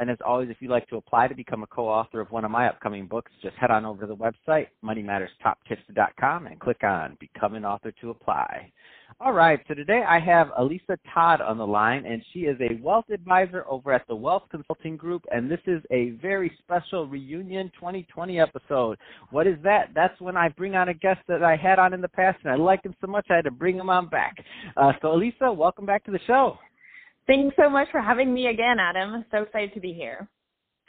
[0.00, 2.50] And as always, if you'd like to apply to become a co-author of one of
[2.50, 7.54] my upcoming books, just head on over to the website, moneymatterstoptips.com, and click on Become
[7.54, 8.72] an Author to apply.
[9.20, 12.82] All right, so today I have Elisa Todd on the line, and she is a
[12.82, 17.70] wealth advisor over at the Wealth Consulting Group, and this is a very special reunion
[17.74, 18.96] 2020 episode.
[19.30, 19.90] What is that?
[19.94, 22.50] That's when I bring on a guest that I had on in the past, and
[22.50, 24.42] I liked him so much I had to bring him on back.
[24.78, 26.56] Uh, so, Elisa, welcome back to the show.
[27.30, 29.24] Thanks so much for having me again, Adam.
[29.30, 30.28] So excited to be here.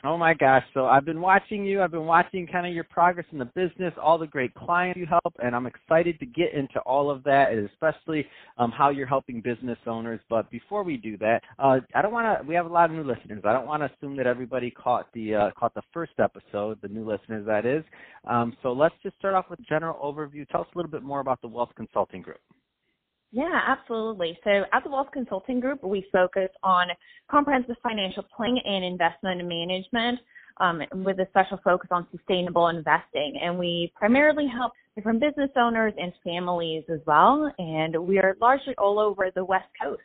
[0.04, 0.64] Oh my gosh.
[0.74, 1.84] So I've been watching you.
[1.84, 5.06] I've been watching kind of your progress in the business, all the great clients you
[5.06, 8.26] help, and I'm excited to get into all of that, and especially
[8.58, 10.20] um, how you're helping business owners.
[10.32, 12.48] But before we do that, uh, I don't want to.
[12.48, 13.44] We have a lot of new listeners.
[13.46, 16.88] I don't want to assume that everybody caught the uh, caught the first episode, the
[16.88, 17.84] new listeners that is.
[18.28, 20.50] Um, so let's just start off with a general overview.
[20.50, 22.40] Tell us a little bit more about the Wealth Consulting Group.
[23.32, 24.38] Yeah, absolutely.
[24.44, 26.88] So at the Wealth Consulting Group, we focus on
[27.30, 30.20] comprehensive financial planning and investment management
[30.58, 33.40] um, with a special focus on sustainable investing.
[33.42, 37.52] And we primarily help different business owners and families as well.
[37.58, 40.02] And we are largely all over the West Coast.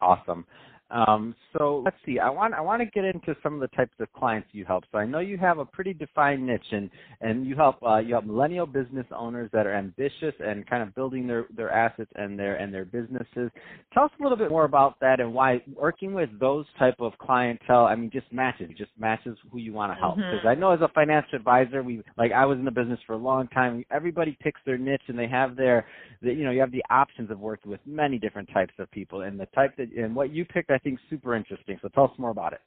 [0.00, 0.44] Awesome.
[0.92, 2.18] Um, so let's see.
[2.18, 4.84] I want I want to get into some of the types of clients you help.
[4.92, 6.90] So I know you have a pretty defined niche, and
[7.20, 10.94] and you help uh, you help millennial business owners that are ambitious and kind of
[10.94, 13.50] building their their assets and their and their businesses.
[13.94, 17.12] Tell us a little bit more about that and why working with those type of
[17.18, 17.86] clientele.
[17.86, 20.16] I mean, just matches just matches who you want to help.
[20.16, 20.48] Because mm-hmm.
[20.48, 23.18] I know as a financial advisor, we like I was in the business for a
[23.18, 23.84] long time.
[23.90, 25.86] Everybody picks their niche, and they have their,
[26.20, 29.22] the, you know, you have the options of working with many different types of people,
[29.22, 31.78] and the type that and what you picked, I think super interesting.
[31.82, 32.60] So tell us more about it.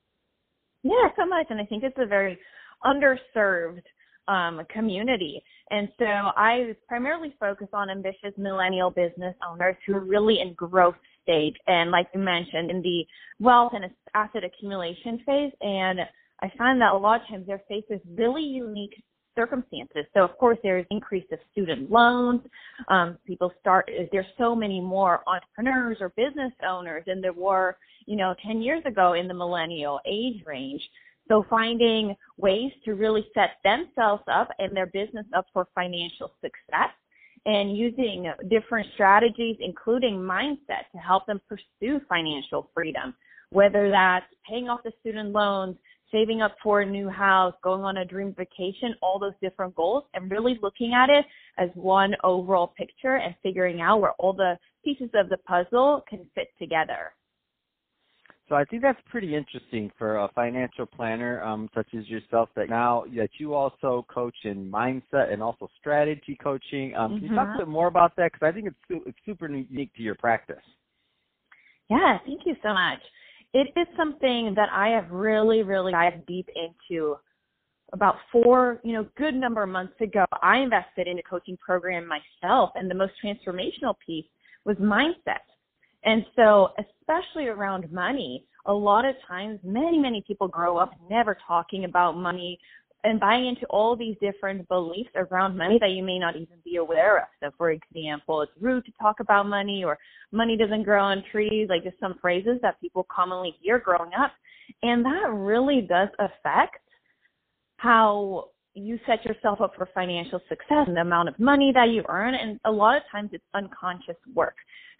[0.84, 2.38] Yeah, so much, and I think it's a very
[2.84, 3.82] underserved
[4.28, 5.42] um, community.
[5.72, 10.96] And so I primarily focus on ambitious millennial business owners who are really in growth
[11.24, 13.04] stage and, like you mentioned, in the
[13.40, 15.52] wealth and asset accumulation phase.
[15.62, 16.02] And
[16.42, 18.94] I find that a lot of times they're faced with really unique
[19.36, 20.06] circumstances.
[20.14, 22.42] So of course there's increase of student loans.
[22.88, 28.16] Um, people start, there's so many more entrepreneurs or business owners than there were, you
[28.16, 30.82] know, 10 years ago in the millennial age range.
[31.28, 36.92] So finding ways to really set themselves up and their business up for financial success
[37.46, 43.14] and using different strategies, including mindset to help them pursue financial freedom,
[43.52, 45.76] whether that's paying off the student loans,
[46.12, 50.04] saving up for a new house, going on a dream vacation, all those different goals,
[50.14, 51.26] and really looking at it
[51.58, 56.26] as one overall picture and figuring out where all the pieces of the puzzle can
[56.36, 57.14] fit together.
[58.48, 62.70] So I think that's pretty interesting for a financial planner um, such as yourself that
[62.70, 66.94] now that you also coach in mindset and also strategy coaching.
[66.96, 67.20] Um, mm-hmm.
[67.20, 67.60] Can you talk a mm-hmm.
[67.62, 68.32] bit more about that?
[68.32, 70.62] Because I think it's, it's super unique to your practice.
[71.90, 73.00] Yeah, thank you so much
[73.56, 77.16] it is something that I have really, really dived deep into
[77.94, 80.26] about four, you know, good number of months ago.
[80.44, 84.26] I invested in a coaching program myself, and the most transformational piece
[84.66, 85.46] was mindset.
[86.04, 91.38] And so, especially around money, a lot of times, many, many people grow up never
[91.48, 92.60] talking about money
[93.06, 96.78] and buying into all these different beliefs around money that you may not even be
[96.78, 97.28] aware of.
[97.42, 99.98] So, for example, it's rude to talk about money, or
[100.32, 104.32] money doesn't grow on trees, like just some phrases that people commonly hear growing up.
[104.82, 106.80] And that really does affect
[107.78, 112.04] how you set yourself up for financial success and the amount of money that you
[112.10, 112.34] earn.
[112.34, 114.56] And a lot of times it's unconscious work.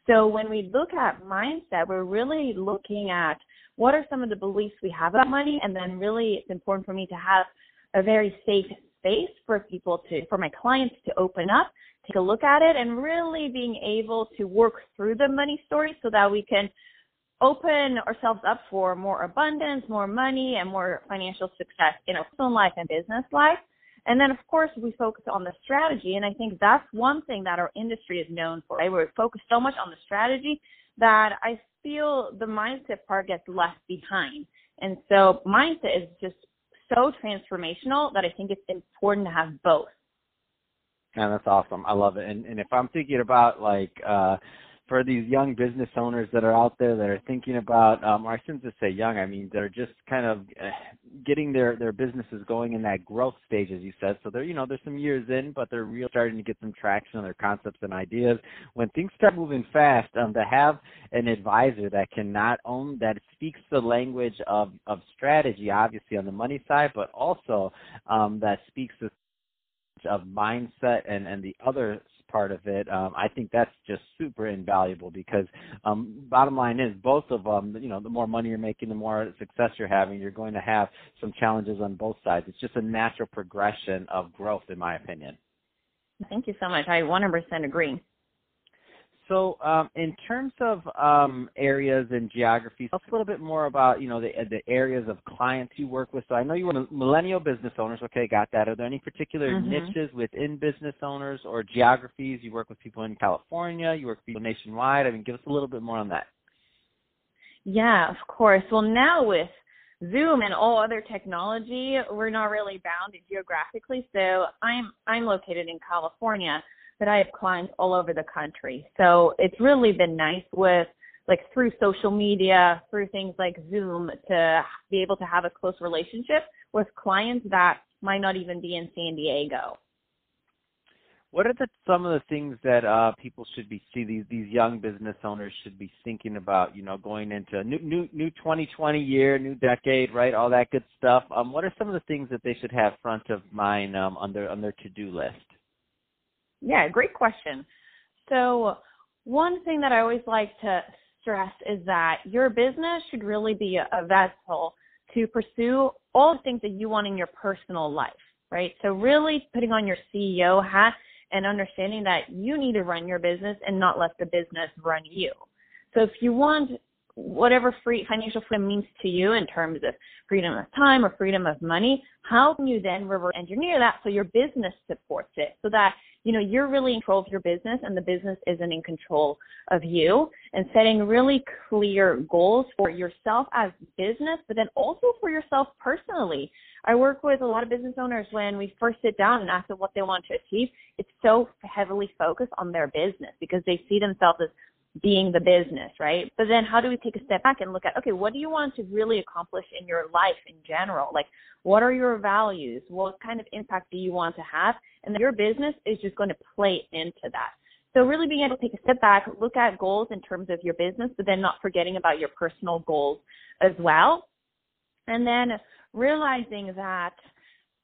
[0.08, 3.38] So when we look at mindset, we're really looking at
[3.76, 6.86] what are some of the beliefs we have about money, and then really it's important
[6.86, 7.46] for me to have
[7.96, 8.66] a very safe
[9.00, 11.72] space for people to, for my clients to open up,
[12.06, 15.96] take a look at it, and really being able to work through the money story
[16.04, 16.70] so that we can
[17.42, 22.54] open ourselves up for more abundance, more money, and more financial success in our personal
[22.54, 23.60] life and business life.
[24.08, 26.16] And then, of course, we focus on the strategy.
[26.16, 28.78] And I think that's one thing that our industry is known for.
[28.78, 28.92] Right?
[28.92, 30.62] We're focused so much on the strategy
[30.98, 34.46] that I feel the mindset part gets left behind.
[34.80, 36.36] And so mindset is just
[36.94, 39.88] so transformational that I think it's important to have both.
[41.16, 41.86] Yeah, that's awesome.
[41.86, 42.30] I love it.
[42.30, 44.38] And and if I'm thinking about like uh
[44.88, 48.34] for these young business owners that are out there that are thinking about, um, or
[48.34, 50.70] I shouldn't just say young, I mean they're just kind of uh,
[51.26, 54.18] getting their their businesses going in that growth stage, as you said.
[54.24, 56.74] So they're you know there's some years in, but they're real starting to get some
[56.80, 58.38] traction on their concepts and ideas.
[58.74, 60.80] When things start moving fast, um, to have
[61.12, 66.26] an advisor that can not own that speaks the language of of strategy, obviously on
[66.26, 67.72] the money side, but also
[68.08, 69.10] um, that speaks the
[70.10, 72.02] of mindset and and the other
[72.36, 75.46] part of it, um, I think that's just super invaluable because
[75.86, 77.78] um, bottom line is both of them.
[77.80, 80.20] You know, the more money you're making, the more success you're having.
[80.20, 80.90] You're going to have
[81.22, 82.46] some challenges on both sides.
[82.50, 85.38] It's just a natural progression of growth, in my opinion.
[86.28, 86.90] Thank you so much.
[86.90, 88.02] I 100% agree.
[89.28, 93.66] So, um, in terms of um, areas and geographies, tell us a little bit more
[93.66, 96.24] about you know the the areas of clients you work with.
[96.30, 98.00] So, I know you were millennial business owners.
[98.04, 98.70] Okay, got that.
[98.70, 99.70] Are there any particular mm-hmm.
[99.70, 102.40] niches within business owners or geographies?
[102.44, 103.96] You work with people in California.
[103.96, 105.08] You work with people nationwide.
[105.08, 106.28] I mean, give us a little bit more on that.
[107.64, 108.64] Yeah, of course.
[108.72, 109.50] Well, now with
[110.12, 114.08] Zoom and all other technology, we're not really bounded geographically.
[114.14, 116.62] So, I'm I'm located in California
[117.00, 118.86] that I have clients all over the country.
[118.98, 120.88] So it's really been nice with
[121.28, 124.62] like through social media, through things like Zoom to
[124.92, 128.90] be able to have a close relationship with clients that might not even be in
[128.96, 129.78] San Diego.
[131.32, 134.48] What are the, some of the things that uh, people should be see these these
[134.48, 136.74] young business owners should be thinking about?
[136.78, 140.34] You know, going into new new new 2020 year, new decade, right?
[140.34, 141.24] All that good stuff.
[141.36, 144.16] Um, what are some of the things that they should have front of mind um,
[144.16, 145.36] on their on their to do list?
[146.66, 147.64] Yeah, great question.
[148.28, 148.78] So,
[149.24, 150.84] one thing that I always like to
[151.22, 154.76] stress is that your business should really be a, vessel
[155.14, 158.12] to pursue all the things that you want in your personal life,
[158.52, 158.74] right?
[158.82, 160.96] So, really putting on your CEO hat
[161.32, 165.04] and understanding that you need to run your business and not let the business run
[165.06, 165.32] you.
[165.94, 166.72] So, if you want
[167.14, 169.94] whatever free financial freedom means to you in terms of
[170.28, 174.10] freedom of time or freedom of money, how can you then reverse engineer that so
[174.10, 177.80] your business supports it so that you know you're really in control of your business
[177.84, 179.38] and the business isn't in control
[179.72, 180.30] of you.
[180.54, 186.52] And setting really clear goals for yourself as business but then also for yourself personally.
[186.84, 189.68] I work with a lot of business owners when we first sit down and ask
[189.68, 190.70] them what they want to achieve.
[190.98, 194.50] It's so heavily focused on their business because they see themselves as
[195.04, 196.32] being the business, right?
[196.38, 198.40] But then how do we take a step back and look at, okay, what do
[198.40, 201.10] you want to really accomplish in your life in general?
[201.14, 201.26] Like,
[201.64, 202.82] what are your values?
[202.88, 204.76] What kind of impact do you want to have?
[205.04, 207.52] And your business is just going to play into that.
[207.94, 210.60] So really being able to take a step back, look at goals in terms of
[210.64, 213.20] your business, but then not forgetting about your personal goals
[213.62, 214.28] as well.
[215.08, 215.52] And then
[215.94, 217.14] realizing that,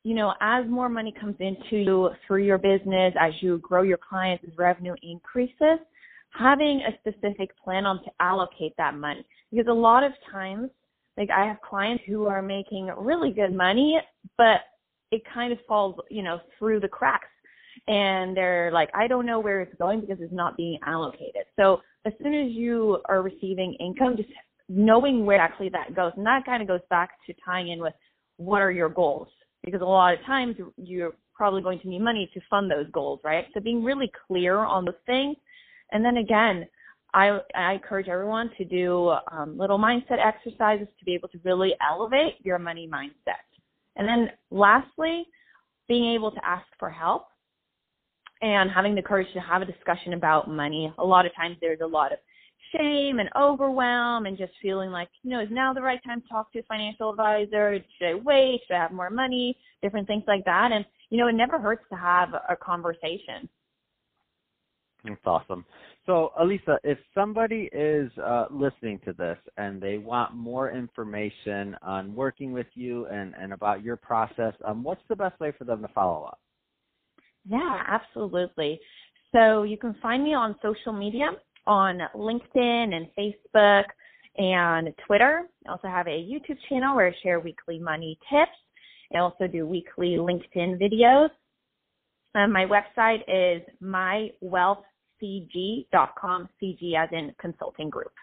[0.03, 3.99] you know, as more money comes into you through your business, as you grow your
[3.99, 5.79] clients, as revenue increases,
[6.31, 9.25] having a specific plan on to allocate that money.
[9.51, 10.69] Because a lot of times,
[11.17, 13.99] like I have clients who are making really good money,
[14.37, 14.61] but
[15.11, 17.27] it kind of falls, you know, through the cracks.
[17.87, 21.43] And they're like, I don't know where it's going because it's not being allocated.
[21.59, 24.29] So as soon as you are receiving income, just
[24.69, 26.13] knowing where actually that goes.
[26.15, 27.93] And that kind of goes back to tying in with
[28.37, 29.27] what are your goals?
[29.63, 33.19] Because a lot of times you're probably going to need money to fund those goals,
[33.23, 33.45] right?
[33.53, 35.35] So being really clear on those things
[35.91, 36.67] and then again,
[37.13, 41.73] I, I encourage everyone to do um, little mindset exercises to be able to really
[41.87, 43.43] elevate your money mindset.
[43.97, 45.25] And then lastly,
[45.89, 47.27] being able to ask for help
[48.41, 50.93] and having the courage to have a discussion about money.
[50.97, 52.17] A lot of times there's a lot of
[52.75, 56.27] shame and overwhelm and just feeling like, you know, is now the right time to
[56.27, 57.77] talk to a financial advisor?
[57.97, 58.61] Should I wait?
[58.65, 59.57] Should I have more money?
[59.81, 60.71] Different things like that.
[60.71, 63.49] And, you know, it never hurts to have a conversation.
[65.03, 65.65] That's awesome.
[66.05, 72.13] So, Elisa, if somebody is uh, listening to this and they want more information on
[72.13, 75.81] working with you and, and about your process, um, what's the best way for them
[75.81, 76.39] to follow up?
[77.47, 78.79] Yeah, absolutely.
[79.31, 81.29] So, you can find me on social media
[81.65, 83.85] on LinkedIn and Facebook
[84.37, 85.43] and Twitter.
[85.67, 88.51] I also have a YouTube channel where I share weekly money tips.
[89.13, 91.29] I also do weekly LinkedIn videos.
[92.33, 94.83] Um, my website is mywealth
[95.21, 98.13] cg.com, CG as in consulting group.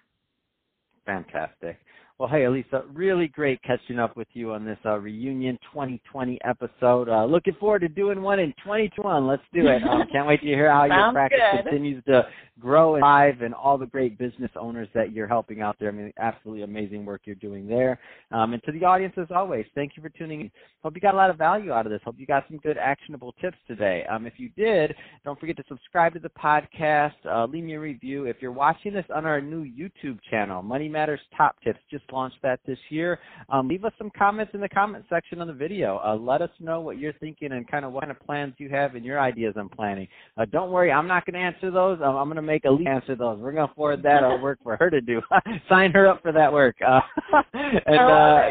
[1.07, 1.78] Fantastic.
[2.19, 7.09] Well, hey, Elisa, really great catching up with you on this uh, reunion 2020 episode.
[7.09, 9.25] Uh, looking forward to doing one in 2021.
[9.25, 9.85] Let's do it.
[9.85, 11.63] Um, can't wait to hear how your practice good.
[11.63, 12.27] continues to
[12.59, 15.91] grow and thrive and all the great business owners that you're helping out there.
[15.91, 18.01] I mean, absolutely amazing work you're doing there.
[18.33, 20.51] Um, and to the audience, as always, thank you for tuning in.
[20.83, 22.01] Hope you got a lot of value out of this.
[22.05, 24.05] Hope you got some good actionable tips today.
[24.11, 24.95] Um, if you did,
[25.25, 28.25] don't forget to subscribe to the podcast, uh, leave me a review.
[28.25, 32.38] If you're watching this on our new YouTube channel, Money Matters Top Tips, just launched
[32.43, 33.19] that this year.
[33.49, 36.00] Um, leave us some comments in the comment section on the video.
[36.05, 38.69] Uh, let us know what you're thinking and kind of what kind of plans you
[38.71, 40.09] have and your ideas on planning.
[40.37, 41.99] Uh, don't worry, I'm not going to answer those.
[42.03, 43.38] Um, I'm going to make Elise answer those.
[43.38, 45.21] We're going to forward that uh, work for her to do.
[45.69, 46.77] Sign her up for that work.
[46.87, 47.00] Uh,
[47.55, 48.50] and, uh,